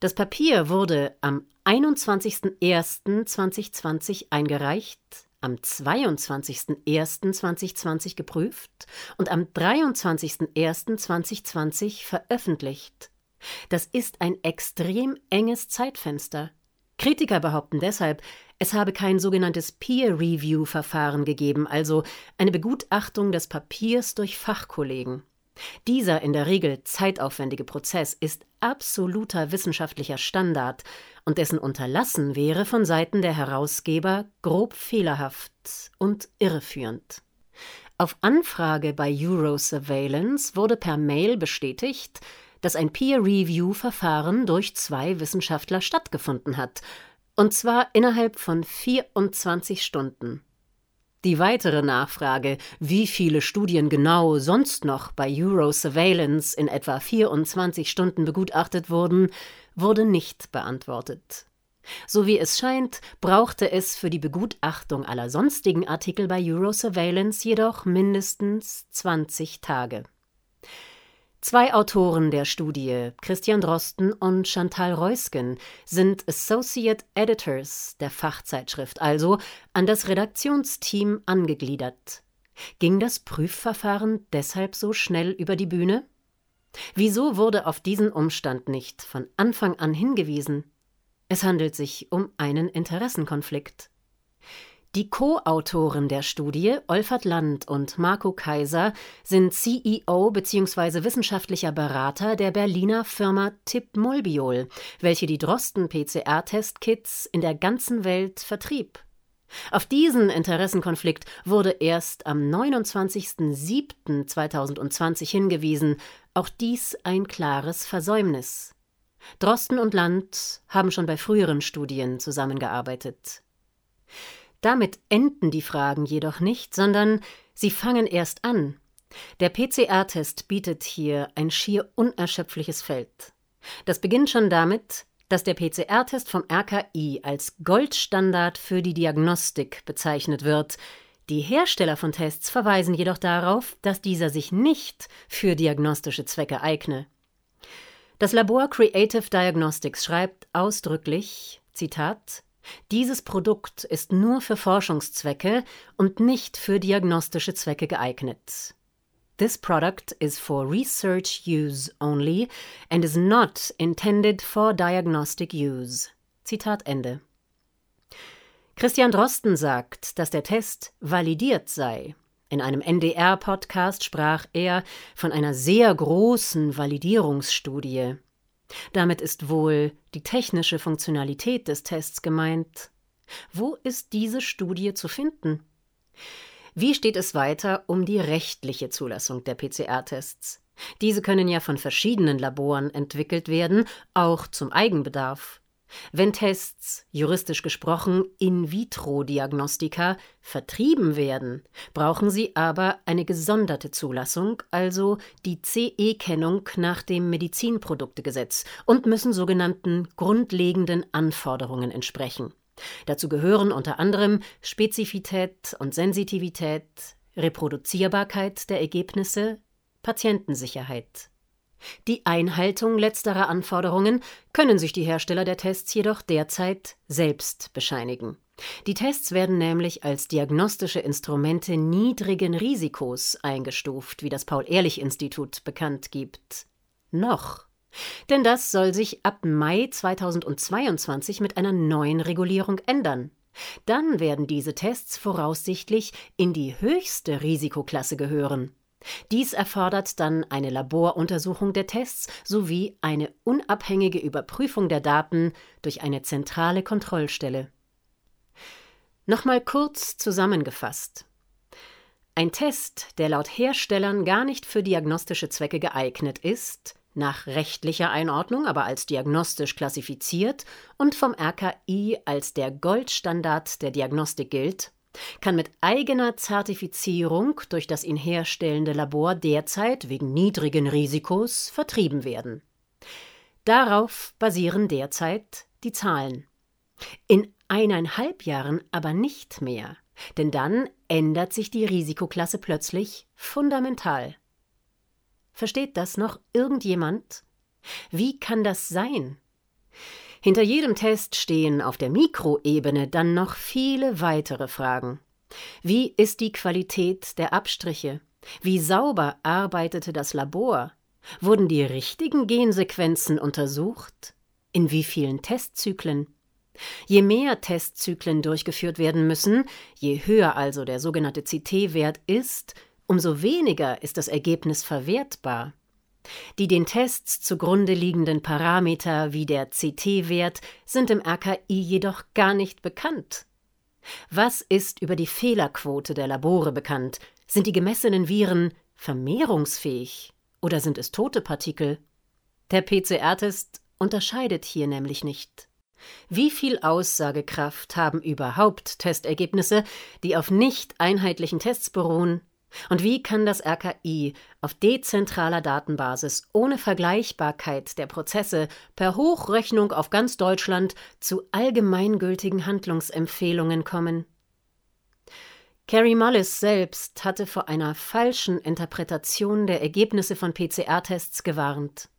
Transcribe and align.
Das 0.00 0.14
Papier 0.14 0.68
wurde 0.70 1.14
am 1.20 1.46
21.01.2020 1.66 4.28
eingereicht, 4.30 4.98
am 5.42 5.56
22.01.2020 5.56 8.16
geprüft 8.16 8.86
und 9.18 9.30
am 9.30 9.42
23.01.2020 9.42 12.06
veröffentlicht. 12.06 13.10
Das 13.68 13.84
ist 13.84 14.22
ein 14.22 14.42
extrem 14.42 15.18
enges 15.28 15.68
Zeitfenster. 15.68 16.50
Kritiker 16.96 17.40
behaupten 17.40 17.80
deshalb, 17.80 18.22
es 18.58 18.72
habe 18.72 18.94
kein 18.94 19.18
sogenanntes 19.18 19.72
Peer-Review-Verfahren 19.72 21.26
gegeben, 21.26 21.66
also 21.66 22.04
eine 22.38 22.52
Begutachtung 22.52 23.32
des 23.32 23.48
Papiers 23.48 24.14
durch 24.14 24.38
Fachkollegen. 24.38 25.24
Dieser 25.86 26.22
in 26.22 26.32
der 26.32 26.46
Regel 26.46 26.82
zeitaufwendige 26.84 27.64
Prozess 27.64 28.14
ist 28.14 28.46
absoluter 28.60 29.52
wissenschaftlicher 29.52 30.18
Standard 30.18 30.84
und 31.24 31.38
dessen 31.38 31.58
Unterlassen 31.58 32.36
wäre 32.36 32.64
von 32.64 32.84
Seiten 32.84 33.22
der 33.22 33.36
Herausgeber 33.36 34.26
grob 34.42 34.74
fehlerhaft 34.74 35.52
und 35.98 36.28
irreführend. 36.38 37.22
Auf 37.98 38.16
Anfrage 38.22 38.94
bei 38.94 39.14
Eurosurveillance 39.14 40.56
wurde 40.56 40.76
per 40.76 40.96
Mail 40.96 41.36
bestätigt, 41.36 42.20
dass 42.60 42.76
ein 42.76 42.92
Peer-Review-Verfahren 42.92 44.46
durch 44.46 44.74
zwei 44.76 45.20
Wissenschaftler 45.20 45.80
stattgefunden 45.80 46.56
hat, 46.56 46.82
und 47.36 47.54
zwar 47.54 47.88
innerhalb 47.92 48.38
von 48.38 48.64
24 48.64 49.82
Stunden. 49.82 50.42
Die 51.22 51.38
weitere 51.38 51.82
Nachfrage, 51.82 52.56
wie 52.78 53.06
viele 53.06 53.42
Studien 53.42 53.90
genau 53.90 54.38
sonst 54.38 54.86
noch 54.86 55.12
bei 55.12 55.28
Euro-Surveillance 55.30 56.56
in 56.56 56.66
etwa 56.66 56.98
24 56.98 57.90
Stunden 57.90 58.24
begutachtet 58.24 58.88
wurden, 58.88 59.30
wurde 59.74 60.06
nicht 60.06 60.50
beantwortet. 60.50 61.44
So 62.06 62.26
wie 62.26 62.38
es 62.38 62.58
scheint, 62.58 63.02
brauchte 63.20 63.70
es 63.70 63.96
für 63.96 64.08
die 64.08 64.18
Begutachtung 64.18 65.04
aller 65.04 65.28
sonstigen 65.28 65.86
Artikel 65.86 66.26
bei 66.26 66.42
Euro-Surveillance 66.42 67.46
jedoch 67.46 67.84
mindestens 67.84 68.88
20 68.90 69.60
Tage. 69.60 70.04
Zwei 71.42 71.72
Autoren 71.72 72.30
der 72.30 72.44
Studie, 72.44 73.12
Christian 73.22 73.62
Drosten 73.62 74.12
und 74.12 74.46
Chantal 74.46 74.92
Reusgen, 74.92 75.58
sind 75.86 76.28
Associate 76.28 77.02
Editors 77.14 77.96
der 77.98 78.10
Fachzeitschrift, 78.10 79.00
also 79.00 79.38
an 79.72 79.86
das 79.86 80.08
Redaktionsteam 80.08 81.22
angegliedert. 81.24 82.22
Ging 82.78 83.00
das 83.00 83.20
Prüfverfahren 83.20 84.26
deshalb 84.34 84.74
so 84.74 84.92
schnell 84.92 85.30
über 85.30 85.56
die 85.56 85.64
Bühne? 85.64 86.06
Wieso 86.94 87.38
wurde 87.38 87.66
auf 87.66 87.80
diesen 87.80 88.12
Umstand 88.12 88.68
nicht 88.68 89.00
von 89.00 89.26
Anfang 89.38 89.78
an 89.78 89.94
hingewiesen? 89.94 90.70
Es 91.30 91.42
handelt 91.42 91.74
sich 91.74 92.12
um 92.12 92.30
einen 92.36 92.68
Interessenkonflikt. 92.68 93.88
Die 94.96 95.08
Co-Autoren 95.08 96.08
der 96.08 96.22
Studie, 96.22 96.76
Olfert 96.88 97.24
Land 97.24 97.68
und 97.68 97.96
Marco 97.96 98.32
Kaiser, 98.32 98.92
sind 99.22 99.54
CEO 99.54 100.32
bzw. 100.32 101.04
wissenschaftlicher 101.04 101.70
Berater 101.70 102.34
der 102.34 102.50
Berliner 102.50 103.04
Firma 103.04 103.52
Tip 103.64 103.96
Mulbiol, 103.96 104.66
welche 104.98 105.26
die 105.26 105.38
Drosten-PCR-Testkits 105.38 107.26
in 107.26 107.40
der 107.40 107.54
ganzen 107.54 108.02
Welt 108.02 108.40
vertrieb. 108.40 108.98
Auf 109.70 109.86
diesen 109.86 110.28
Interessenkonflikt 110.28 111.24
wurde 111.44 111.70
erst 111.70 112.26
am 112.26 112.50
29.07.2020 112.50 115.30
hingewiesen, 115.30 115.98
auch 116.34 116.48
dies 116.48 116.96
ein 117.04 117.28
klares 117.28 117.86
Versäumnis. 117.86 118.74
Drosten 119.38 119.78
und 119.78 119.94
Land 119.94 120.62
haben 120.66 120.90
schon 120.90 121.06
bei 121.06 121.16
früheren 121.16 121.60
Studien 121.60 122.18
zusammengearbeitet. 122.18 123.44
Damit 124.60 124.98
enden 125.08 125.50
die 125.50 125.62
Fragen 125.62 126.04
jedoch 126.04 126.40
nicht, 126.40 126.74
sondern 126.74 127.20
sie 127.54 127.70
fangen 127.70 128.06
erst 128.06 128.44
an. 128.44 128.78
Der 129.40 129.48
PCR-Test 129.48 130.48
bietet 130.48 130.84
hier 130.84 131.28
ein 131.34 131.50
schier 131.50 131.90
unerschöpfliches 131.94 132.82
Feld. 132.82 133.32
Das 133.84 134.00
beginnt 134.00 134.30
schon 134.30 134.50
damit, 134.50 135.06
dass 135.28 135.44
der 135.44 135.54
PCR-Test 135.54 136.28
vom 136.28 136.44
RKI 136.52 137.20
als 137.22 137.56
Goldstandard 137.62 138.58
für 138.58 138.82
die 138.82 138.94
Diagnostik 138.94 139.84
bezeichnet 139.84 140.44
wird. 140.44 140.76
Die 141.28 141.40
Hersteller 141.40 141.96
von 141.96 142.12
Tests 142.12 142.50
verweisen 142.50 142.94
jedoch 142.94 143.18
darauf, 143.18 143.76
dass 143.82 144.00
dieser 144.00 144.30
sich 144.30 144.50
nicht 144.50 145.08
für 145.28 145.54
diagnostische 145.54 146.24
Zwecke 146.24 146.60
eigne. 146.60 147.06
Das 148.18 148.32
Labor 148.32 148.68
Creative 148.68 149.30
Diagnostics 149.30 150.04
schreibt 150.04 150.48
ausdrücklich, 150.52 151.62
Zitat, 151.72 152.42
dieses 152.90 153.22
Produkt 153.22 153.84
ist 153.84 154.12
nur 154.12 154.40
für 154.40 154.56
Forschungszwecke 154.56 155.64
und 155.96 156.20
nicht 156.20 156.56
für 156.56 156.80
diagnostische 156.80 157.54
Zwecke 157.54 157.86
geeignet. 157.86 158.74
This 159.38 159.56
product 159.56 160.12
is 160.20 160.38
for 160.38 160.70
research 160.70 161.42
use 161.46 161.90
only 161.98 162.48
and 162.90 163.04
is 163.04 163.16
not 163.16 163.72
intended 163.78 164.42
for 164.42 164.74
diagnostic 164.74 165.54
use. 165.54 166.10
Zitat 166.44 166.86
Ende. 166.86 167.20
Christian 168.76 169.10
Drosten 169.10 169.56
sagt, 169.56 170.18
dass 170.18 170.30
der 170.30 170.42
Test 170.42 170.92
validiert 171.00 171.68
sei. 171.68 172.14
In 172.50 172.60
einem 172.60 172.80
NDR-Podcast 172.80 174.04
sprach 174.04 174.44
er 174.52 174.84
von 175.14 175.32
einer 175.32 175.54
sehr 175.54 175.94
großen 175.94 176.76
Validierungsstudie. 176.76 178.16
Damit 178.92 179.20
ist 179.20 179.48
wohl 179.48 179.92
die 180.14 180.22
technische 180.22 180.78
Funktionalität 180.78 181.68
des 181.68 181.82
Tests 181.82 182.22
gemeint. 182.22 182.90
Wo 183.52 183.76
ist 183.82 184.12
diese 184.12 184.40
Studie 184.40 184.94
zu 184.94 185.08
finden? 185.08 185.62
Wie 186.74 186.94
steht 186.94 187.16
es 187.16 187.34
weiter 187.34 187.84
um 187.86 188.04
die 188.04 188.18
rechtliche 188.18 188.90
Zulassung 188.90 189.44
der 189.44 189.54
PCR-Tests? 189.54 190.62
Diese 191.00 191.22
können 191.22 191.48
ja 191.48 191.60
von 191.60 191.78
verschiedenen 191.78 192.38
Laboren 192.38 192.90
entwickelt 192.90 193.48
werden, 193.48 193.86
auch 194.14 194.46
zum 194.46 194.72
Eigenbedarf. 194.72 195.59
Wenn 196.12 196.32
Tests, 196.32 197.06
juristisch 197.10 197.62
gesprochen 197.62 198.24
In-vitro-Diagnostika, 198.38 200.16
vertrieben 200.40 201.16
werden, 201.16 201.62
brauchen 201.94 202.30
sie 202.30 202.56
aber 202.56 202.98
eine 203.06 203.24
gesonderte 203.24 203.90
Zulassung, 203.90 204.62
also 204.70 205.18
die 205.44 205.60
CE-Kennung 205.62 206.68
nach 206.76 207.02
dem 207.02 207.30
Medizinproduktegesetz 207.30 208.64
und 208.86 209.06
müssen 209.06 209.32
sogenannten 209.32 210.08
grundlegenden 210.16 211.06
Anforderungen 211.12 211.90
entsprechen. 211.90 212.52
Dazu 213.06 213.28
gehören 213.28 213.72
unter 213.72 213.98
anderem 213.98 214.40
Spezifität 214.62 215.76
und 215.78 215.94
Sensitivität, 215.94 217.16
Reproduzierbarkeit 217.36 218.70
der 218.70 218.80
Ergebnisse, 218.80 219.60
Patientensicherheit. 220.02 221.30
Die 222.08 222.24
Einhaltung 222.26 222.98
letzterer 222.98 223.48
Anforderungen 223.48 224.22
können 224.52 224.78
sich 224.78 224.92
die 224.92 225.04
Hersteller 225.04 225.44
der 225.44 225.56
Tests 225.56 225.92
jedoch 225.94 226.22
derzeit 226.22 226.96
selbst 227.08 227.72
bescheinigen. 227.72 228.36
Die 228.86 228.94
Tests 228.94 229.32
werden 229.32 229.58
nämlich 229.58 230.04
als 230.04 230.28
diagnostische 230.28 231.00
Instrumente 231.00 231.76
niedrigen 231.76 232.54
Risikos 232.54 233.36
eingestuft, 233.42 234.22
wie 234.22 234.28
das 234.28 234.44
Paul-Ehrlich-Institut 234.44 235.64
bekannt 235.64 236.10
gibt. 236.10 236.66
Noch. 237.10 237.66
Denn 238.28 238.44
das 238.44 238.70
soll 238.70 238.94
sich 238.94 239.24
ab 239.24 239.44
Mai 239.44 239.88
2022 239.90 241.40
mit 241.40 241.56
einer 241.56 241.72
neuen 241.72 242.20
Regulierung 242.20 242.78
ändern. 242.86 243.30
Dann 243.84 244.20
werden 244.20 244.46
diese 244.46 244.74
Tests 244.74 245.16
voraussichtlich 245.16 246.12
in 246.36 246.52
die 246.52 246.80
höchste 246.80 247.42
Risikoklasse 247.42 248.16
gehören. 248.16 248.74
Dies 249.30 249.52
erfordert 249.52 250.20
dann 250.20 250.44
eine 250.50 250.70
Laboruntersuchung 250.70 251.72
der 251.72 251.86
Tests 251.86 252.28
sowie 252.44 252.98
eine 253.00 253.32
unabhängige 253.44 254.18
Überprüfung 254.18 254.88
der 254.88 255.00
Daten 255.00 255.52
durch 255.82 256.02
eine 256.02 256.22
zentrale 256.22 256.82
Kontrollstelle. 256.82 257.70
Nochmal 259.26 259.60
kurz 259.60 260.16
zusammengefasst. 260.16 261.24
Ein 262.34 262.52
Test, 262.52 263.18
der 263.18 263.28
laut 263.28 263.48
Herstellern 263.48 264.24
gar 264.24 264.44
nicht 264.44 264.66
für 264.66 264.82
diagnostische 264.82 265.48
Zwecke 265.48 265.80
geeignet 265.80 266.38
ist, 266.38 266.94
nach 267.14 267.46
rechtlicher 267.46 268.10
Einordnung 268.10 268.66
aber 268.66 268.84
als 268.84 269.06
diagnostisch 269.06 269.76
klassifiziert 269.76 270.64
und 270.96 271.14
vom 271.14 271.34
RKI 271.34 272.18
als 272.24 272.54
der 272.54 272.70
Goldstandard 272.70 273.82
der 273.82 273.90
Diagnostik 273.90 274.50
gilt, 274.50 274.92
kann 275.40 275.56
mit 275.56 275.70
eigener 275.80 276.36
Zertifizierung 276.36 277.60
durch 277.68 277.86
das 277.86 278.04
ihn 278.04 278.16
herstellende 278.16 278.92
Labor 278.92 279.34
derzeit 279.34 280.08
wegen 280.08 280.32
niedrigen 280.32 280.86
Risikos 280.86 281.68
vertrieben 281.68 282.24
werden. 282.24 282.62
Darauf 283.64 284.34
basieren 284.38 284.88
derzeit 284.88 285.66
die 285.84 285.92
Zahlen. 285.92 286.46
In 287.26 287.54
eineinhalb 287.68 288.44
Jahren 288.46 288.82
aber 288.90 289.12
nicht 289.12 289.60
mehr, 289.62 289.96
denn 290.36 290.50
dann 290.50 290.88
ändert 291.08 291.52
sich 291.52 291.70
die 291.70 291.84
Risikoklasse 291.84 292.58
plötzlich 292.58 293.26
fundamental. 293.34 294.36
Versteht 295.52 295.96
das 295.96 296.16
noch 296.16 296.40
irgendjemand? 296.52 297.44
Wie 298.10 298.38
kann 298.38 298.64
das 298.64 298.88
sein? 298.88 299.38
Hinter 300.42 300.62
jedem 300.62 300.94
Test 300.94 301.36
stehen 301.36 301.82
auf 301.82 301.98
der 301.98 302.08
Mikroebene 302.08 303.08
dann 303.08 303.34
noch 303.34 303.54
viele 303.54 304.20
weitere 304.20 304.68
Fragen. 304.68 305.20
Wie 305.82 306.14
ist 306.16 306.40
die 306.40 306.52
Qualität 306.52 307.36
der 307.38 307.52
Abstriche? 307.52 308.20
Wie 308.62 308.78
sauber 308.78 309.36
arbeitete 309.42 310.12
das 310.12 310.32
Labor? 310.32 310.92
Wurden 311.40 311.68
die 311.68 311.82
richtigen 311.82 312.46
Gensequenzen 312.46 313.38
untersucht? 313.38 314.34
In 314.72 314.90
wie 314.90 315.04
vielen 315.04 315.42
Testzyklen? 315.42 316.26
Je 317.06 317.20
mehr 317.20 317.60
Testzyklen 317.60 318.40
durchgeführt 318.40 318.98
werden 318.98 319.26
müssen, 319.26 319.64
je 319.98 320.22
höher 320.24 320.56
also 320.56 320.84
der 320.86 321.00
sogenannte 321.00 321.42
CT-Wert 321.42 322.20
ist, 322.26 322.74
umso 323.06 323.42
weniger 323.42 324.02
ist 324.02 324.16
das 324.16 324.28
Ergebnis 324.28 324.82
verwertbar. 324.82 325.74
Die 326.58 326.68
den 326.68 326.86
Tests 326.86 327.40
zugrunde 327.40 327.94
liegenden 327.94 328.42
Parameter 328.42 329.32
wie 329.32 329.46
der 329.46 329.66
CT-Wert 329.66 330.60
sind 330.84 331.10
im 331.10 331.20
RKI 331.20 331.58
jedoch 331.68 332.24
gar 332.34 332.54
nicht 332.54 332.82
bekannt. 332.82 333.46
Was 334.30 334.60
ist 334.62 335.02
über 335.02 335.16
die 335.16 335.26
Fehlerquote 335.26 336.14
der 336.14 336.26
Labore 336.26 336.72
bekannt? 336.72 337.18
Sind 337.46 337.66
die 337.66 337.72
gemessenen 337.72 338.28
Viren 338.28 338.72
vermehrungsfähig 338.94 340.32
oder 340.60 340.80
sind 340.80 340.98
es 340.98 341.10
tote 341.10 341.40
Partikel? 341.40 341.98
Der 342.70 342.82
PCR-Test 342.82 343.80
unterscheidet 343.98 344.64
hier 344.64 344.86
nämlich 344.86 345.24
nicht. 345.24 345.68
Wie 346.28 346.50
viel 346.50 346.78
Aussagekraft 346.80 347.96
haben 347.96 348.22
überhaupt 348.22 348.98
Testergebnisse, 349.00 349.84
die 350.22 350.36
auf 350.36 350.50
nicht 350.50 350.94
einheitlichen 350.98 351.58
Tests 351.58 351.90
beruhen, 351.90 352.40
und 352.88 353.02
wie 353.02 353.22
kann 353.22 353.46
das 353.46 353.64
RKI 353.64 354.34
auf 354.60 354.74
dezentraler 354.74 355.60
Datenbasis 355.60 356.48
ohne 356.52 356.76
Vergleichbarkeit 356.76 357.96
der 357.96 358.06
Prozesse 358.06 358.68
per 358.96 359.16
Hochrechnung 359.16 359.92
auf 359.92 360.10
ganz 360.10 360.36
Deutschland 360.36 360.94
zu 361.20 361.42
allgemeingültigen 361.52 362.66
Handlungsempfehlungen 362.66 363.84
kommen? 363.84 364.26
Carrie 365.88 366.14
Mullis 366.14 366.60
selbst 366.60 367.24
hatte 367.24 367.46
vor 367.46 367.68
einer 367.68 367.96
falschen 367.96 368.58
Interpretation 368.58 369.66
der 369.66 369.82
Ergebnisse 369.82 370.36
von 370.36 370.54
PCR-Tests 370.54 371.42
gewarnt. 371.42 372.09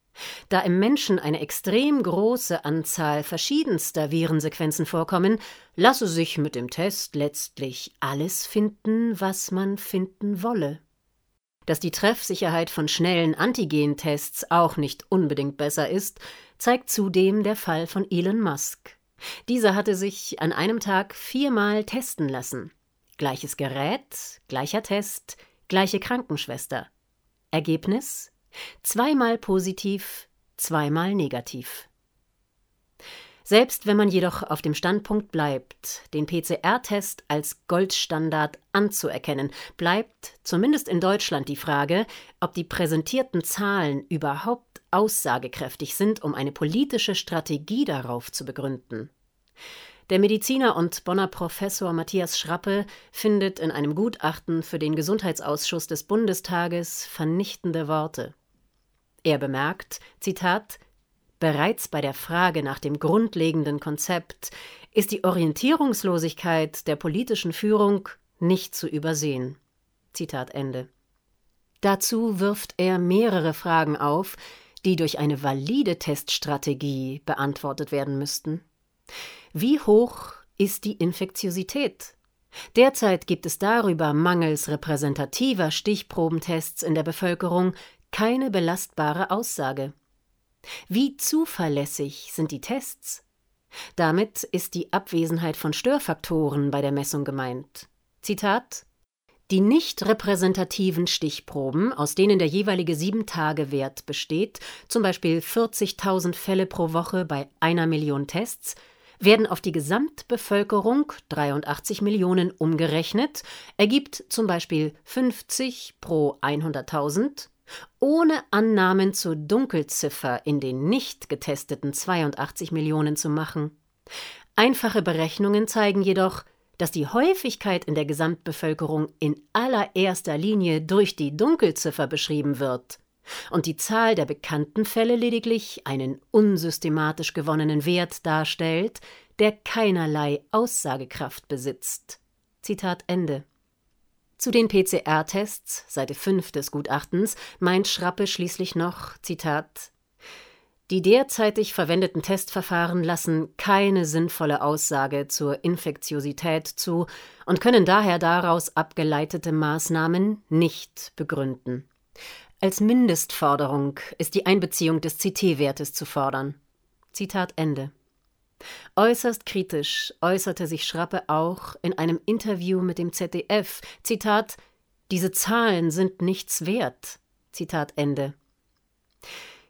Da 0.50 0.60
im 0.62 0.80
Menschen 0.80 1.20
eine 1.20 1.40
extrem 1.40 2.04
große 2.04 2.66
Anzahl 2.66 3.24
verschiedenster 3.24 4.12
Virensequenzen 4.12 4.86
vorkommen, 4.86 5.40
lasse 5.76 6.08
sich 6.08 6.38
mit 6.38 6.56
dem 6.56 6.70
Test 6.70 7.16
letztlich 7.16 7.94
alles 8.00 8.46
finden, 8.46 9.20
was 9.20 9.52
man 9.52 9.78
finden 9.78 10.44
wolle. 10.44 10.80
Dass 11.66 11.80
die 11.80 11.92
Treffsicherheit 11.92 12.70
von 12.70 12.88
schnellen 12.88 13.36
Antigentests 13.36 14.50
auch 14.50 14.78
nicht 14.78 15.06
unbedingt 15.10 15.58
besser 15.58 15.90
ist, 15.90 16.20
zeigt 16.58 16.90
zudem 16.90 17.44
der 17.44 17.56
Fall 17.56 17.88
von 17.88 18.10
Elon 18.10 18.42
Musk. 18.42 18.98
Dieser 19.48 19.76
hatte 19.76 19.96
sich 19.96 20.42
an 20.42 20.52
einem 20.52 20.80
Tag 20.80 21.16
viermal 21.16 21.84
testen 21.84 22.28
lassen. 22.28 22.72
Gleiches 23.18 23.56
Gerät, 23.56 24.42
gleicher 24.48 24.82
Test, 24.82 25.38
gleiche 25.68 26.00
Krankenschwester. 26.00 26.88
Ergebnis 27.52 28.31
Zweimal 28.84 29.38
positiv, 29.38 30.28
zweimal 30.58 31.16
negativ. 31.16 31.88
Selbst 33.44 33.86
wenn 33.86 33.98
man 33.98 34.08
jedoch 34.08 34.44
auf 34.44 34.62
dem 34.62 34.74
Standpunkt 34.74 35.32
bleibt, 35.32 36.04
den 36.14 36.26
PCR-Test 36.26 37.26
als 37.28 37.68
Goldstandard 37.68 38.60
anzuerkennen, 38.72 39.52
bleibt 39.76 40.40
zumindest 40.44 40.88
in 40.88 41.02
Deutschland 41.02 41.50
die 41.50 41.58
Frage, 41.58 42.06
ob 42.40 42.54
die 42.54 42.64
präsentierten 42.64 43.44
Zahlen 43.44 44.06
überhaupt 44.08 44.82
aussagekräftig 44.92 45.96
sind, 45.96 46.24
um 46.24 46.34
eine 46.34 46.52
politische 46.52 47.16
Strategie 47.16 47.84
darauf 47.84 48.32
zu 48.32 48.46
begründen. 48.46 49.10
Der 50.10 50.20
Mediziner 50.20 50.76
und 50.76 51.04
Bonner 51.04 51.28
Professor 51.28 51.94
Matthias 51.94 52.38
Schrappe 52.38 52.86
findet 53.12 53.60
in 53.60 53.72
einem 53.72 53.96
Gutachten 53.96 54.62
für 54.62 54.78
den 54.78 54.96
Gesundheitsausschuss 54.96 55.88
des 55.88 56.04
Bundestages 56.04 57.06
vernichtende 57.06 57.88
Worte. 57.88 58.34
Er 59.24 59.38
bemerkt, 59.38 60.00
Zitat, 60.20 60.80
Bereits 61.42 61.88
bei 61.88 62.02
der 62.02 62.14
Frage 62.14 62.62
nach 62.62 62.78
dem 62.78 63.00
grundlegenden 63.00 63.80
Konzept 63.80 64.52
ist 64.94 65.12
die 65.12 65.24
Orientierungslosigkeit 65.24 66.88
der 66.88 66.96
politischen 66.96 67.52
Führung 67.52 68.08
nicht 68.40 68.76
zu 68.76 68.88
übersehen. 68.88 69.58
Zitat 70.14 70.54
Ende. 70.54 70.88
Dazu 71.82 72.40
wirft 72.40 72.76
er 72.78 73.00
mehrere 73.00 73.56
Fragen 73.56 73.98
auf, 73.98 74.38
die 74.86 74.96
durch 74.96 75.18
eine 75.18 75.42
valide 75.42 75.98
Teststrategie 75.98 77.24
beantwortet 77.26 77.92
werden 77.92 78.20
müssten. 78.20 78.62
Wie 79.52 79.80
hoch 79.80 80.34
ist 80.60 80.84
die 80.86 80.94
Infektiosität? 80.94 82.14
Derzeit 82.76 83.26
gibt 83.26 83.48
es 83.48 83.58
darüber 83.58 84.14
mangels 84.14 84.70
repräsentativer 84.70 85.72
Stichprobentests 85.72 86.84
in 86.84 86.94
der 86.94 87.04
Bevölkerung 87.04 87.74
keine 88.12 88.52
belastbare 88.52 89.32
Aussage. 89.32 89.94
Wie 90.88 91.18
zuverlässig 91.18 92.32
sind 92.34 92.52
die 92.52 92.62
Tests? 92.62 93.24
Damit 93.96 94.44
ist 94.44 94.74
die 94.74 94.92
Abwesenheit 94.92 95.58
von 95.58 95.74
Störfaktoren 95.74 96.72
bei 96.72 96.82
der 96.82 96.92
Messung 96.92 97.24
gemeint. 97.24 97.88
Zitat 98.22 98.86
Die 99.50 99.62
nicht 99.62 100.06
repräsentativen 100.06 101.08
Stichproben, 101.08 101.94
aus 101.94 102.16
denen 102.16 102.38
der 102.38 102.48
jeweilige 102.48 102.96
Sieben-Tage-Wert 102.96 104.06
besteht, 104.06 104.60
zum 104.88 105.04
Beispiel 105.04 105.40
40.000 105.40 106.36
Fälle 106.36 106.66
pro 106.66 106.94
Woche 106.94 107.26
bei 107.26 107.48
einer 107.60 107.88
Million 107.88 108.28
Tests, 108.28 108.76
werden 109.20 109.48
auf 109.48 109.62
die 109.62 109.72
Gesamtbevölkerung 109.72 111.14
83 111.30 112.02
Millionen 112.02 112.52
umgerechnet, 112.52 113.44
ergibt 113.78 114.24
zum 114.30 114.48
Beispiel 114.48 114.96
50 115.04 115.96
pro 116.02 116.40
100.000 116.42 117.51
ohne 118.00 118.44
Annahmen 118.52 119.14
zur 119.14 119.36
Dunkelziffer 119.36 120.46
in 120.46 120.60
den 120.60 120.90
nicht 120.90 121.30
getesteten 121.30 121.94
82 121.94 122.72
Millionen 122.72 123.16
zu 123.16 123.30
machen. 123.30 123.78
Einfache 124.56 125.02
Berechnungen 125.02 125.68
zeigen 125.68 126.02
jedoch, 126.02 126.44
dass 126.78 126.92
die 126.92 127.08
Häufigkeit 127.08 127.86
in 127.86 127.96
der 127.96 128.06
Gesamtbevölkerung 128.06 129.08
in 129.20 129.40
allererster 129.54 130.38
Linie 130.38 130.82
durch 130.82 131.16
die 131.16 131.38
Dunkelziffer 131.38 132.08
beschrieben 132.08 132.60
wird 132.60 132.98
und 133.52 133.66
die 133.66 133.76
Zahl 133.76 134.16
der 134.16 134.26
bekannten 134.26 134.86
Fälle 134.86 135.16
lediglich 135.16 135.86
einen 135.86 136.20
unsystematisch 136.32 137.34
gewonnenen 137.34 137.86
Wert 137.86 138.26
darstellt, 138.26 139.00
der 139.40 139.52
keinerlei 139.52 140.44
Aussagekraft 140.52 141.48
besitzt. 141.48 142.20
Zitat 142.62 143.04
Ende. 143.08 143.44
Zu 144.42 144.50
den 144.50 144.70
PCR-Tests, 144.70 145.86
Seite 145.88 146.16
5 146.16 146.52
des 146.52 146.72
Gutachtens, 146.72 147.36
meint 147.60 147.88
Schrappe 147.88 148.26
schließlich 148.26 148.74
noch, 148.74 149.16
Zitat, 149.22 149.92
die 150.90 151.04
derzeitig 151.04 151.76
verwendeten 151.76 152.24
Testverfahren 152.24 153.04
lassen 153.04 153.56
keine 153.58 154.04
sinnvolle 154.04 154.64
Aussage 154.64 155.28
zur 155.28 155.64
Infektiosität 155.64 156.66
zu 156.66 157.06
und 157.46 157.62
können 157.62 157.86
daher 157.86 158.18
daraus 158.18 158.76
abgeleitete 158.76 159.52
Maßnahmen 159.52 160.42
nicht 160.50 161.14
begründen. 161.16 161.88
Als 162.60 162.82
Mindestforderung 162.82 164.00
ist 164.18 164.34
die 164.34 164.48
Einbeziehung 164.48 165.02
des 165.02 165.20
CT-Wertes 165.20 165.94
zu 165.94 166.06
fordern. 166.06 166.56
Zitat 167.12 167.54
Ende. 167.58 167.92
Äußerst 168.96 169.46
kritisch 169.46 170.14
äußerte 170.22 170.68
sich 170.68 170.86
Schrappe 170.86 171.24
auch 171.28 171.76
in 171.82 171.98
einem 171.98 172.20
Interview 172.26 172.82
mit 172.82 172.98
dem 172.98 173.14
ZDF. 173.14 173.82
Zitat: 174.04 174.58
Diese 175.12 175.32
Zahlen 175.32 175.92
sind 175.92 176.22
nichts 176.22 176.66
wert. 176.66 177.20
Zitat 177.52 177.94
Ende. 177.96 178.34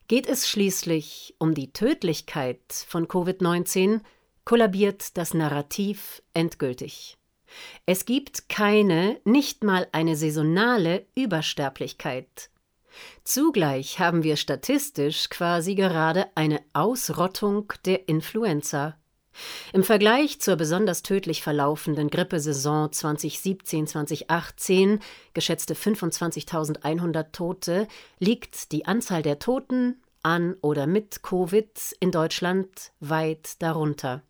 Geht 0.08 0.28
es 0.28 0.50
schließlich 0.50 1.36
um 1.40 1.54
die 1.54 1.72
Tödlichkeit 1.72 2.60
von 2.88 3.08
Covid-19, 3.08 4.02
kollabiert 4.44 5.18
das 5.18 5.34
Narrativ 5.34 6.22
endgültig. 6.34 7.18
Es 7.86 8.06
gibt 8.06 8.50
keine, 8.50 9.20
nicht 9.24 9.64
mal 9.64 9.88
eine 9.92 10.16
saisonale 10.16 11.06
Übersterblichkeit. 11.16 12.51
Zugleich 13.24 14.00
haben 14.00 14.24
wir 14.24 14.38
statistisch 14.38 15.30
quasi 15.30 15.76
gerade 15.76 16.26
eine 16.36 16.62
Ausrottung 16.74 17.72
der 17.86 18.10
Influenza. 18.10 18.98
Im 19.74 19.84
Vergleich 19.84 20.40
zur 20.42 20.56
besonders 20.58 21.04
tödlich 21.04 21.42
verlaufenden 21.42 22.10
Grippesaison 22.10 22.90
2017-2018, 22.90 25.00
geschätzte 25.34 25.74
25.100 25.74 27.32
Tote, 27.32 27.88
liegt 28.20 28.74
die 28.74 28.86
Anzahl 28.86 29.22
der 29.22 29.40
Toten 29.40 30.02
an 30.22 30.58
oder 30.62 30.86
mit 30.88 31.24
Covid 31.24 31.96
in 32.00 32.12
Deutschland 32.12 32.92
weit 33.00 33.62
darunter. 33.62 34.22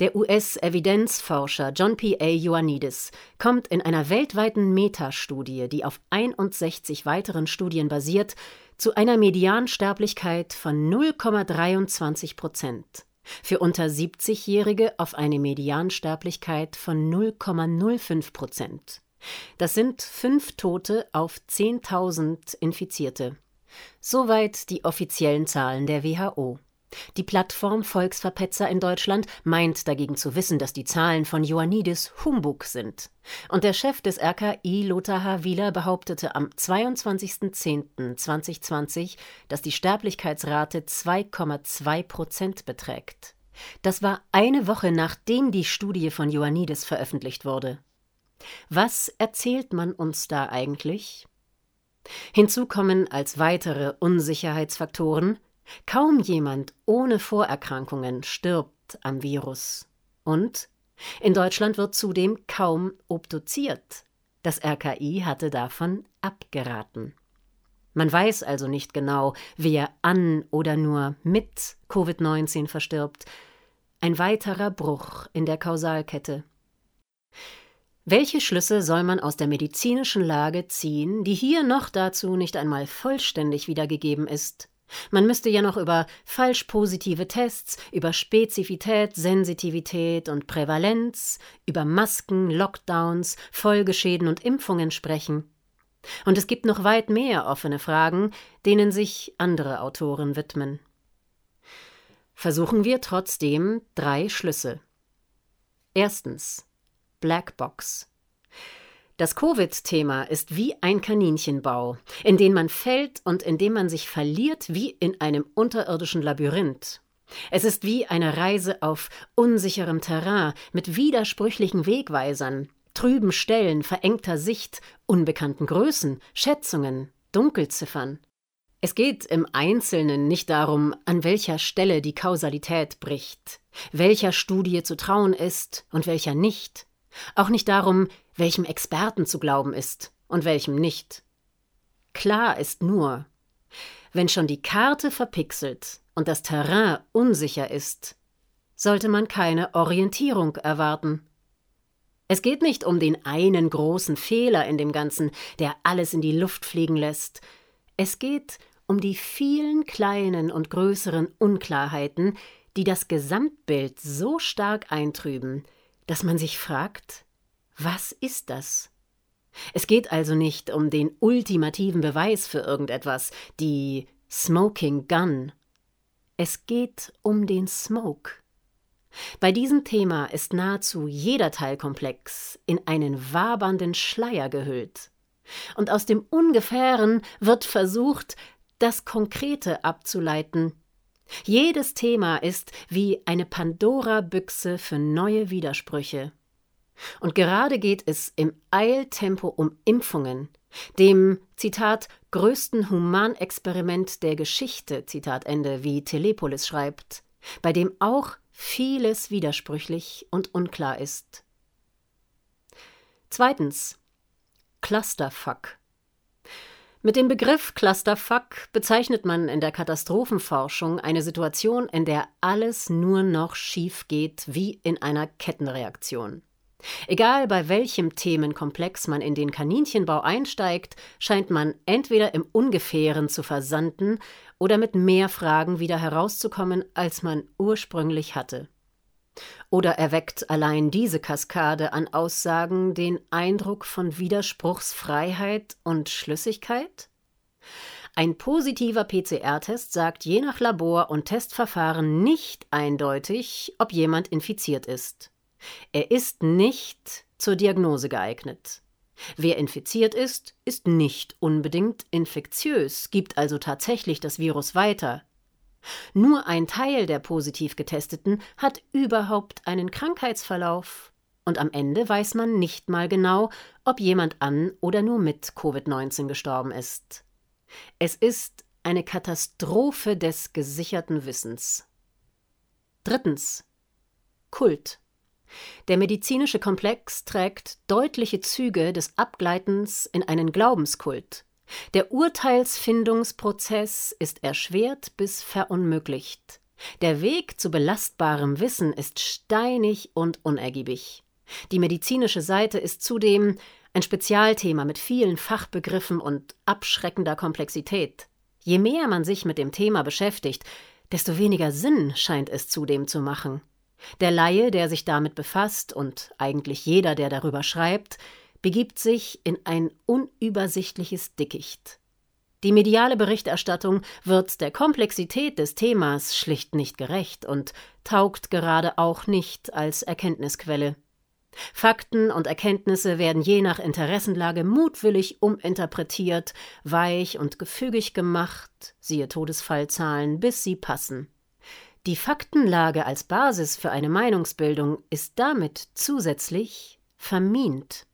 Der 0.00 0.16
US-Evidenzforscher 0.16 1.72
John 1.72 1.94
P. 1.98 2.16
A. 2.18 2.24
Ioannidis 2.24 3.10
kommt 3.36 3.68
in 3.68 3.82
einer 3.82 4.08
weltweiten 4.08 4.72
Metastudie, 4.72 5.68
die 5.68 5.84
auf 5.84 6.00
61 6.08 7.04
weiteren 7.04 7.46
Studien 7.46 7.88
basiert, 7.88 8.34
zu 8.78 8.94
einer 8.94 9.18
Mediansterblichkeit 9.18 10.54
von 10.54 10.90
0,23 10.90 12.34
Prozent. 12.34 13.04
Für 13.42 13.58
unter 13.58 13.84
70-Jährige 13.84 14.94
auf 14.98 15.14
eine 15.14 15.38
Mediansterblichkeit 15.38 16.76
von 16.76 17.12
0,05 17.12 18.32
Prozent. 18.32 19.02
Das 19.58 19.74
sind 19.74 20.00
fünf 20.00 20.56
Tote 20.56 21.08
auf 21.12 21.36
10.000 21.50 22.56
Infizierte. 22.60 23.36
Soweit 24.00 24.70
die 24.70 24.82
offiziellen 24.86 25.46
Zahlen 25.46 25.86
der 25.86 26.02
WHO. 26.02 26.58
Die 27.16 27.22
Plattform 27.22 27.84
Volksverpetzer 27.84 28.68
in 28.68 28.80
Deutschland 28.80 29.26
meint 29.44 29.86
dagegen 29.86 30.16
zu 30.16 30.34
wissen, 30.34 30.58
dass 30.58 30.72
die 30.72 30.82
Zahlen 30.84 31.24
von 31.24 31.44
Ioannidis 31.44 32.12
Humbug 32.24 32.64
sind. 32.64 33.10
Und 33.48 33.62
der 33.64 33.72
Chef 33.72 34.00
des 34.00 34.20
RKI, 34.20 34.84
Lothar 34.86 35.22
H. 35.22 35.44
Wieler, 35.44 35.70
behauptete 35.72 36.34
am 36.34 36.46
22.10.2020, 36.46 39.16
dass 39.48 39.62
die 39.62 39.72
Sterblichkeitsrate 39.72 40.80
2,2 40.80 42.02
Prozent 42.02 42.66
beträgt. 42.66 43.34
Das 43.82 44.02
war 44.02 44.22
eine 44.32 44.66
Woche 44.66 44.90
nachdem 44.90 45.52
die 45.52 45.64
Studie 45.64 46.10
von 46.10 46.30
Ioannidis 46.30 46.84
veröffentlicht 46.84 47.44
wurde. 47.44 47.78
Was 48.68 49.08
erzählt 49.18 49.72
man 49.72 49.92
uns 49.92 50.26
da 50.28 50.48
eigentlich? 50.48 51.26
Hinzu 52.32 52.66
kommen 52.66 53.08
als 53.08 53.38
weitere 53.38 53.94
Unsicherheitsfaktoren 53.98 55.38
Kaum 55.86 56.20
jemand 56.20 56.74
ohne 56.86 57.18
Vorerkrankungen 57.18 58.22
stirbt 58.22 58.98
am 59.02 59.22
Virus. 59.22 59.88
Und 60.24 60.68
in 61.20 61.34
Deutschland 61.34 61.78
wird 61.78 61.94
zudem 61.94 62.46
kaum 62.46 62.92
obduziert. 63.08 64.04
Das 64.42 64.62
RKI 64.64 65.22
hatte 65.24 65.50
davon 65.50 66.04
abgeraten. 66.20 67.14
Man 67.92 68.10
weiß 68.10 68.42
also 68.42 68.68
nicht 68.68 68.94
genau, 68.94 69.34
wer 69.56 69.90
an 70.02 70.44
oder 70.50 70.76
nur 70.76 71.16
mit 71.22 71.76
Covid-19 71.88 72.68
verstirbt. 72.68 73.24
Ein 74.00 74.18
weiterer 74.18 74.70
Bruch 74.70 75.26
in 75.32 75.44
der 75.44 75.58
Kausalkette. 75.58 76.44
Welche 78.04 78.40
Schlüsse 78.40 78.82
soll 78.82 79.02
man 79.02 79.20
aus 79.20 79.36
der 79.36 79.46
medizinischen 79.46 80.22
Lage 80.22 80.68
ziehen, 80.68 81.24
die 81.24 81.34
hier 81.34 81.62
noch 81.62 81.90
dazu 81.90 82.36
nicht 82.36 82.56
einmal 82.56 82.86
vollständig 82.86 83.68
wiedergegeben 83.68 84.26
ist? 84.26 84.68
Man 85.10 85.26
müsste 85.26 85.48
ja 85.48 85.62
noch 85.62 85.76
über 85.76 86.06
falsch 86.24 86.64
positive 86.64 87.28
Tests, 87.28 87.76
über 87.92 88.12
Spezifität, 88.12 89.14
Sensitivität 89.14 90.28
und 90.28 90.46
Prävalenz, 90.46 91.38
über 91.66 91.84
Masken, 91.84 92.50
Lockdowns, 92.50 93.36
Folgeschäden 93.52 94.28
und 94.28 94.44
Impfungen 94.44 94.90
sprechen. 94.90 95.50
Und 96.24 96.38
es 96.38 96.46
gibt 96.46 96.64
noch 96.64 96.84
weit 96.84 97.10
mehr 97.10 97.46
offene 97.46 97.78
Fragen, 97.78 98.32
denen 98.64 98.90
sich 98.90 99.34
andere 99.38 99.80
Autoren 99.80 100.36
widmen. 100.36 100.80
Versuchen 102.34 102.84
wir 102.84 103.00
trotzdem 103.00 103.82
drei 103.94 104.28
Schlüsse. 104.28 104.80
Erstens 105.92 106.66
Blackbox. 107.20 108.09
Das 109.20 109.34
Covid-Thema 109.34 110.22
ist 110.22 110.56
wie 110.56 110.76
ein 110.80 111.02
Kaninchenbau, 111.02 111.98
in 112.24 112.38
den 112.38 112.54
man 112.54 112.70
fällt 112.70 113.20
und 113.22 113.42
in 113.42 113.58
dem 113.58 113.74
man 113.74 113.90
sich 113.90 114.08
verliert 114.08 114.72
wie 114.72 114.92
in 114.92 115.20
einem 115.20 115.44
unterirdischen 115.52 116.22
Labyrinth. 116.22 117.02
Es 117.50 117.64
ist 117.64 117.84
wie 117.84 118.06
eine 118.06 118.38
Reise 118.38 118.80
auf 118.80 119.10
unsicherem 119.34 120.00
Terrain 120.00 120.54
mit 120.72 120.96
widersprüchlichen 120.96 121.84
Wegweisern, 121.84 122.70
trüben 122.94 123.30
Stellen, 123.30 123.82
verengter 123.82 124.38
Sicht, 124.38 124.80
unbekannten 125.04 125.66
Größen, 125.66 126.22
Schätzungen, 126.32 127.12
Dunkelziffern. 127.32 128.20
Es 128.80 128.94
geht 128.94 129.26
im 129.26 129.46
Einzelnen 129.52 130.28
nicht 130.28 130.48
darum, 130.48 130.94
an 131.04 131.24
welcher 131.24 131.58
Stelle 131.58 132.00
die 132.00 132.14
Kausalität 132.14 133.00
bricht, 133.00 133.60
welcher 133.92 134.32
Studie 134.32 134.82
zu 134.82 134.96
trauen 134.96 135.34
ist 135.34 135.84
und 135.92 136.06
welcher 136.06 136.34
nicht, 136.34 136.86
auch 137.34 137.48
nicht 137.48 137.68
darum, 137.68 138.08
welchem 138.40 138.64
Experten 138.64 139.26
zu 139.26 139.38
glauben 139.38 139.72
ist 139.72 140.12
und 140.26 140.44
welchem 140.44 140.74
nicht. 140.74 141.22
Klar 142.12 142.58
ist 142.58 142.82
nur, 142.82 143.26
wenn 144.12 144.28
schon 144.28 144.48
die 144.48 144.60
Karte 144.60 145.10
verpixelt 145.10 146.00
und 146.14 146.26
das 146.26 146.42
Terrain 146.42 146.98
unsicher 147.12 147.70
ist, 147.70 148.16
sollte 148.74 149.08
man 149.08 149.28
keine 149.28 149.74
Orientierung 149.74 150.56
erwarten. 150.56 151.26
Es 152.26 152.42
geht 152.42 152.62
nicht 152.62 152.84
um 152.84 152.98
den 152.98 153.24
einen 153.26 153.70
großen 153.70 154.16
Fehler 154.16 154.66
in 154.66 154.78
dem 154.78 154.92
Ganzen, 154.92 155.30
der 155.58 155.76
alles 155.82 156.14
in 156.14 156.20
die 156.20 156.36
Luft 156.36 156.64
fliegen 156.64 156.96
lässt. 156.96 157.40
Es 157.96 158.18
geht 158.18 158.58
um 158.86 159.00
die 159.00 159.14
vielen 159.14 159.84
kleinen 159.84 160.50
und 160.50 160.70
größeren 160.70 161.28
Unklarheiten, 161.38 162.36
die 162.76 162.84
das 162.84 163.08
Gesamtbild 163.08 164.00
so 164.00 164.38
stark 164.38 164.90
eintrüben, 164.90 165.64
dass 166.06 166.22
man 166.22 166.38
sich 166.38 166.58
fragt, 166.58 167.24
was 167.82 168.12
ist 168.12 168.50
das? 168.50 168.90
Es 169.74 169.86
geht 169.86 170.12
also 170.12 170.34
nicht 170.34 170.70
um 170.70 170.90
den 170.90 171.10
ultimativen 171.18 172.00
Beweis 172.00 172.46
für 172.46 172.60
irgendetwas, 172.60 173.30
die 173.58 174.06
Smoking 174.30 175.08
Gun. 175.08 175.52
Es 176.36 176.66
geht 176.66 177.12
um 177.22 177.46
den 177.46 177.66
Smoke. 177.66 178.32
Bei 179.40 179.50
diesem 179.50 179.84
Thema 179.84 180.26
ist 180.26 180.52
nahezu 180.52 181.08
jeder 181.08 181.50
Teilkomplex 181.50 182.60
in 182.66 182.80
einen 182.86 183.32
wabernden 183.32 183.94
Schleier 183.94 184.48
gehüllt. 184.48 185.10
Und 185.74 185.90
aus 185.90 186.06
dem 186.06 186.24
Ungefähren 186.30 187.22
wird 187.40 187.64
versucht, 187.64 188.36
das 188.78 189.04
Konkrete 189.04 189.84
abzuleiten. 189.84 190.72
Jedes 191.44 191.94
Thema 191.94 192.36
ist 192.36 192.72
wie 192.88 193.20
eine 193.26 193.46
Pandora-Büchse 193.46 194.78
für 194.78 194.98
neue 194.98 195.50
Widersprüche. 195.50 196.32
Und 197.20 197.34
gerade 197.34 197.78
geht 197.78 198.02
es 198.06 198.32
im 198.36 198.54
Eiltempo 198.70 199.48
um 199.48 199.76
Impfungen, 199.84 200.48
dem, 200.98 201.40
Zitat, 201.56 202.08
größten 202.30 202.90
Humanexperiment 202.90 204.22
der 204.22 204.36
Geschichte, 204.36 205.06
Zitat 205.06 205.46
Ende, 205.46 205.82
wie 205.82 206.04
Telepolis 206.04 206.66
schreibt, 206.66 207.22
bei 207.62 207.72
dem 207.72 207.92
auch 207.98 208.36
vieles 208.52 209.30
widersprüchlich 209.30 210.26
und 210.30 210.54
unklar 210.54 210.98
ist. 210.98 211.44
Zweitens 213.30 213.98
Clusterfuck. 214.80 215.78
Mit 217.02 217.16
dem 217.16 217.28
Begriff 217.28 217.74
Clusterfuck 217.74 218.70
bezeichnet 218.72 219.24
man 219.24 219.48
in 219.48 219.60
der 219.60 219.72
Katastrophenforschung 219.72 221.00
eine 221.00 221.22
Situation, 221.22 221.88
in 221.88 222.04
der 222.04 222.28
alles 222.42 222.90
nur 222.90 223.22
noch 223.22 223.54
schief 223.54 224.06
geht 224.08 224.44
wie 224.46 224.80
in 224.82 225.00
einer 225.00 225.26
Kettenreaktion. 225.26 226.42
Egal 227.06 227.46
bei 227.46 227.68
welchem 227.68 228.14
Themenkomplex 228.14 229.08
man 229.08 229.20
in 229.20 229.34
den 229.34 229.50
Kaninchenbau 229.50 230.20
einsteigt, 230.20 230.96
scheint 231.18 231.50
man 231.50 231.74
entweder 231.86 232.34
im 232.34 232.46
Ungefähren 232.52 233.28
zu 233.28 233.42
versanden 233.42 234.18
oder 234.58 234.78
mit 234.78 234.94
mehr 234.94 235.28
Fragen 235.28 235.78
wieder 235.78 235.98
herauszukommen, 235.98 236.84
als 236.94 237.22
man 237.22 237.44
ursprünglich 237.58 238.34
hatte. 238.34 238.68
Oder 239.70 239.92
erweckt 239.92 240.50
allein 240.50 240.90
diese 240.90 241.20
Kaskade 241.20 241.92
an 241.92 242.08
Aussagen 242.08 242.94
den 242.94 243.20
Eindruck 243.30 243.84
von 243.84 244.18
Widerspruchsfreiheit 244.18 245.76
und 245.84 246.08
Schlüssigkeit? 246.08 247.08
Ein 248.16 248.36
positiver 248.36 249.04
PCR-Test 249.04 249.92
sagt 249.92 250.24
je 250.24 250.40
nach 250.40 250.58
Labor 250.58 251.10
und 251.10 251.26
Testverfahren 251.26 252.22
nicht 252.22 252.66
eindeutig, 252.70 253.74
ob 253.78 253.92
jemand 253.92 254.28
infiziert 254.28 254.86
ist. 254.86 255.30
Er 255.92 256.10
ist 256.10 256.42
nicht 256.42 257.24
zur 257.38 257.56
Diagnose 257.56 258.08
geeignet. 258.08 258.82
Wer 259.36 259.58
infiziert 259.58 260.14
ist, 260.14 260.54
ist 260.64 260.86
nicht 260.86 261.36
unbedingt 261.40 262.06
infektiös, 262.10 263.10
gibt 263.10 263.36
also 263.38 263.58
tatsächlich 263.58 264.20
das 264.20 264.38
Virus 264.38 264.74
weiter. 264.74 265.22
Nur 266.12 266.46
ein 266.46 266.66
Teil 266.66 267.06
der 267.06 267.18
positiv 267.18 267.76
Getesteten 267.76 268.40
hat 268.56 268.82
überhaupt 268.92 269.66
einen 269.66 269.90
Krankheitsverlauf. 269.90 271.12
Und 271.44 271.58
am 271.58 271.70
Ende 271.70 272.08
weiß 272.08 272.34
man 272.34 272.58
nicht 272.58 272.88
mal 272.88 273.08
genau, 273.08 273.50
ob 273.84 273.98
jemand 273.98 274.36
an 274.40 274.72
oder 274.80 275.02
nur 275.02 275.18
mit 275.18 275.52
Covid-19 275.56 276.26
gestorben 276.28 276.70
ist. 276.70 277.24
Es 277.98 278.14
ist 278.14 278.64
eine 278.82 279.04
Katastrophe 279.04 280.16
des 280.16 280.52
gesicherten 280.52 281.24
Wissens. 281.24 281.86
Drittens. 283.04 283.64
Kult. 284.50 284.99
Der 285.88 285.96
medizinische 285.96 286.58
Komplex 286.58 287.24
trägt 287.24 287.78
deutliche 287.86 288.40
Züge 288.40 288.92
des 288.92 289.16
Abgleitens 289.16 290.06
in 290.06 290.22
einen 290.22 290.52
Glaubenskult. 290.52 291.44
Der 291.94 292.12
Urteilsfindungsprozess 292.12 294.14
ist 294.18 294.42
erschwert 294.42 295.16
bis 295.16 295.42
verunmöglicht. 295.42 296.60
Der 297.00 297.20
Weg 297.20 297.60
zu 297.60 297.70
belastbarem 297.70 298.60
Wissen 298.60 298.92
ist 298.92 299.20
steinig 299.20 300.10
und 300.14 300.40
unergiebig. 300.42 301.22
Die 301.72 301.78
medizinische 301.78 302.42
Seite 302.42 302.78
ist 302.78 303.02
zudem 303.02 303.58
ein 303.92 304.02
Spezialthema 304.02 304.84
mit 304.84 304.98
vielen 304.98 305.36
Fachbegriffen 305.36 306.20
und 306.20 306.54
abschreckender 306.64 307.36
Komplexität. 307.36 308.28
Je 308.62 308.78
mehr 308.78 309.08
man 309.08 309.24
sich 309.24 309.44
mit 309.44 309.58
dem 309.58 309.72
Thema 309.72 310.02
beschäftigt, 310.02 310.64
desto 311.10 311.38
weniger 311.38 311.72
Sinn 311.72 312.12
scheint 312.14 312.48
es 312.48 312.68
zudem 312.68 313.08
zu 313.08 313.20
machen. 313.20 313.62
Der 314.20 314.30
Laie, 314.30 314.70
der 314.70 314.88
sich 314.88 315.04
damit 315.04 315.34
befasst, 315.34 315.92
und 315.92 316.32
eigentlich 316.38 316.86
jeder, 316.86 317.14
der 317.14 317.28
darüber 317.28 317.62
schreibt, 317.62 318.18
begibt 318.62 318.98
sich 318.98 319.40
in 319.44 319.58
ein 319.64 319.90
unübersichtliches 320.06 321.34
Dickicht. 321.34 321.98
Die 322.62 322.72
mediale 322.72 323.16
Berichterstattung 323.16 324.02
wird 324.22 324.60
der 324.60 324.70
Komplexität 324.70 325.58
des 325.58 325.74
Themas 325.74 326.36
schlicht 326.36 326.74
nicht 326.74 326.98
gerecht 326.98 327.46
und 327.46 327.72
taugt 328.04 328.50
gerade 328.50 328.98
auch 328.98 329.26
nicht 329.26 329.72
als 329.72 330.02
Erkenntnisquelle. 330.02 330.96
Fakten 331.72 332.30
und 332.30 332.46
Erkenntnisse 332.46 333.18
werden 333.18 333.42
je 333.42 333.62
nach 333.62 333.78
Interessenlage 333.78 334.62
mutwillig 334.62 335.42
uminterpretiert, 335.42 336.52
weich 336.84 337.38
und 337.38 337.58
gefügig 337.58 338.14
gemacht, 338.14 338.94
siehe 339.00 339.26
Todesfallzahlen, 339.26 340.38
bis 340.38 340.62
sie 340.62 340.76
passen. 340.76 341.28
Die 342.06 342.16
Faktenlage 342.16 343.04
als 343.04 343.24
Basis 343.24 343.76
für 343.76 343.90
eine 343.90 344.08
Meinungsbildung 344.08 345.02
ist 345.10 345.34
damit 345.36 345.88
zusätzlich 345.92 346.98
vermint. 347.18 348.06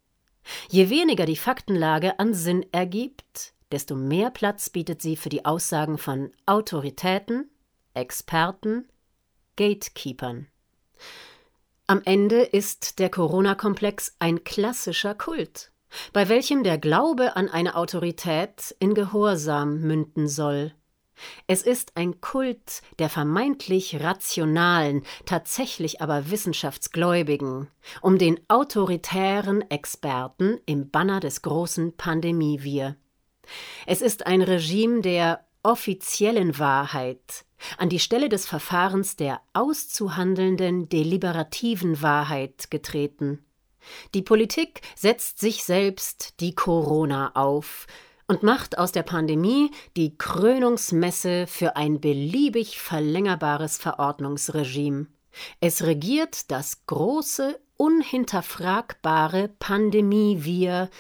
Je 0.69 0.91
weniger 0.91 1.25
die 1.25 1.37
Faktenlage 1.37 2.19
an 2.19 2.35
Sinn 2.35 2.67
ergibt, 2.73 3.55
desto 3.71 3.95
mehr 3.95 4.31
Platz 4.31 4.71
bietet 4.71 5.03
sie 5.03 5.17
für 5.17 5.29
die 5.29 5.45
Aussagen 5.45 5.99
von 5.99 6.33
Autoritäten, 6.47 7.49
Experten, 7.95 8.89
Gatekeepern. 9.55 10.49
Am 11.87 12.03
Ende 12.05 12.43
ist 12.43 12.99
der 12.99 13.09
Corona-Komplex 13.09 14.17
ein 14.19 14.43
klassischer 14.43 15.15
Kult, 15.15 15.71
bei 16.13 16.29
welchem 16.29 16.65
der 16.65 16.79
Glaube 16.79 17.37
an 17.37 17.49
eine 17.49 17.77
Autorität 17.77 18.75
in 18.81 18.95
Gehorsam 18.95 19.81
münden 19.81 20.27
soll. 20.27 20.75
Es 21.47 21.63
ist 21.63 21.97
ein 21.97 22.21
Kult 22.21 22.83
der 22.99 23.09
vermeintlich 23.09 24.03
rationalen, 24.03 25.03
tatsächlich 25.25 26.01
aber 26.01 26.31
wissenschaftsgläubigen, 26.31 27.69
um 28.03 28.19
den 28.19 28.41
autoritären 28.49 29.63
Experten 29.71 30.59
im 30.67 30.91
Banner 30.91 31.21
des 31.21 31.43
großen 31.43 31.97
Pandemiewir. 31.97 32.97
Es 33.87 34.03
ist 34.03 34.27
ein 34.27 34.43
Regime 34.43 35.01
der 35.01 35.47
offiziellen 35.63 36.59
Wahrheit 36.59 37.45
an 37.79 37.89
die 37.89 37.99
Stelle 37.99 38.29
des 38.29 38.47
Verfahrens 38.47 39.17
der 39.17 39.41
auszuhandelnden 39.53 40.89
deliberativen 40.89 42.03
Wahrheit 42.03 42.71
getreten. 42.71 43.45
Die 44.15 44.23
Politik 44.23 44.81
setzt 44.95 45.39
sich 45.39 45.65
selbst 45.65 46.41
die 46.41 46.55
Corona 46.55 47.33
auf, 47.35 47.87
und 48.29 48.43
macht 48.43 48.79
aus 48.79 48.93
der 48.93 49.03
Pandemie 49.03 49.71
die 49.97 50.17
Krönungsmesse 50.17 51.47
für 51.47 51.77
ein 51.77 52.01
beliebig 52.01 52.81
verlängerbares 52.81 53.79
Verordnungsregime. 53.79 55.07
Es 55.61 55.83
regiert 55.85 56.51
das 56.51 56.87
große, 56.87 57.61
unhinterfragbare 57.77 59.49
Pandemie-Wir 59.59 60.91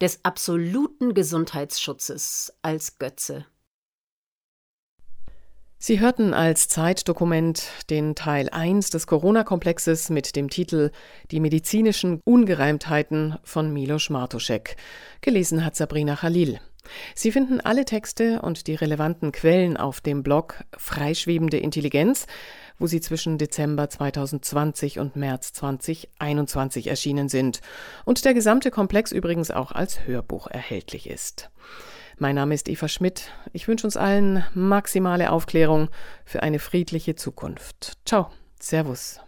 des 0.00 0.24
absoluten 0.24 1.14
Gesundheitsschutzes 1.14 2.52
als 2.62 2.98
Götze. 2.98 3.46
Sie 5.84 5.98
hörten 5.98 6.32
als 6.32 6.68
Zeitdokument 6.68 7.64
den 7.90 8.14
Teil 8.14 8.48
1 8.48 8.90
des 8.90 9.08
Corona-Komplexes 9.08 10.10
mit 10.10 10.36
dem 10.36 10.48
Titel 10.48 10.92
Die 11.32 11.40
medizinischen 11.40 12.20
Ungereimtheiten 12.24 13.36
von 13.42 13.72
Milos 13.72 14.08
Martuschek. 14.08 14.76
Gelesen 15.22 15.64
hat 15.64 15.74
Sabrina 15.74 16.14
Khalil. 16.14 16.60
Sie 17.16 17.32
finden 17.32 17.60
alle 17.60 17.84
Texte 17.84 18.42
und 18.42 18.68
die 18.68 18.76
relevanten 18.76 19.32
Quellen 19.32 19.76
auf 19.76 20.00
dem 20.00 20.22
Blog 20.22 20.62
Freischwebende 20.76 21.56
Intelligenz, 21.56 22.28
wo 22.78 22.86
sie 22.86 23.00
zwischen 23.00 23.36
Dezember 23.36 23.90
2020 23.90 25.00
und 25.00 25.16
März 25.16 25.52
2021 25.52 26.86
erschienen 26.86 27.28
sind 27.28 27.60
und 28.04 28.24
der 28.24 28.34
gesamte 28.34 28.70
Komplex 28.70 29.10
übrigens 29.10 29.50
auch 29.50 29.72
als 29.72 30.06
Hörbuch 30.06 30.46
erhältlich 30.46 31.10
ist. 31.10 31.50
Mein 32.18 32.34
Name 32.34 32.54
ist 32.54 32.68
Eva 32.68 32.88
Schmidt. 32.88 33.32
Ich 33.52 33.68
wünsche 33.68 33.86
uns 33.86 33.96
allen 33.96 34.44
maximale 34.54 35.30
Aufklärung 35.30 35.88
für 36.24 36.42
eine 36.42 36.58
friedliche 36.58 37.14
Zukunft. 37.14 37.94
Ciao, 38.04 38.30
Servus. 38.60 39.20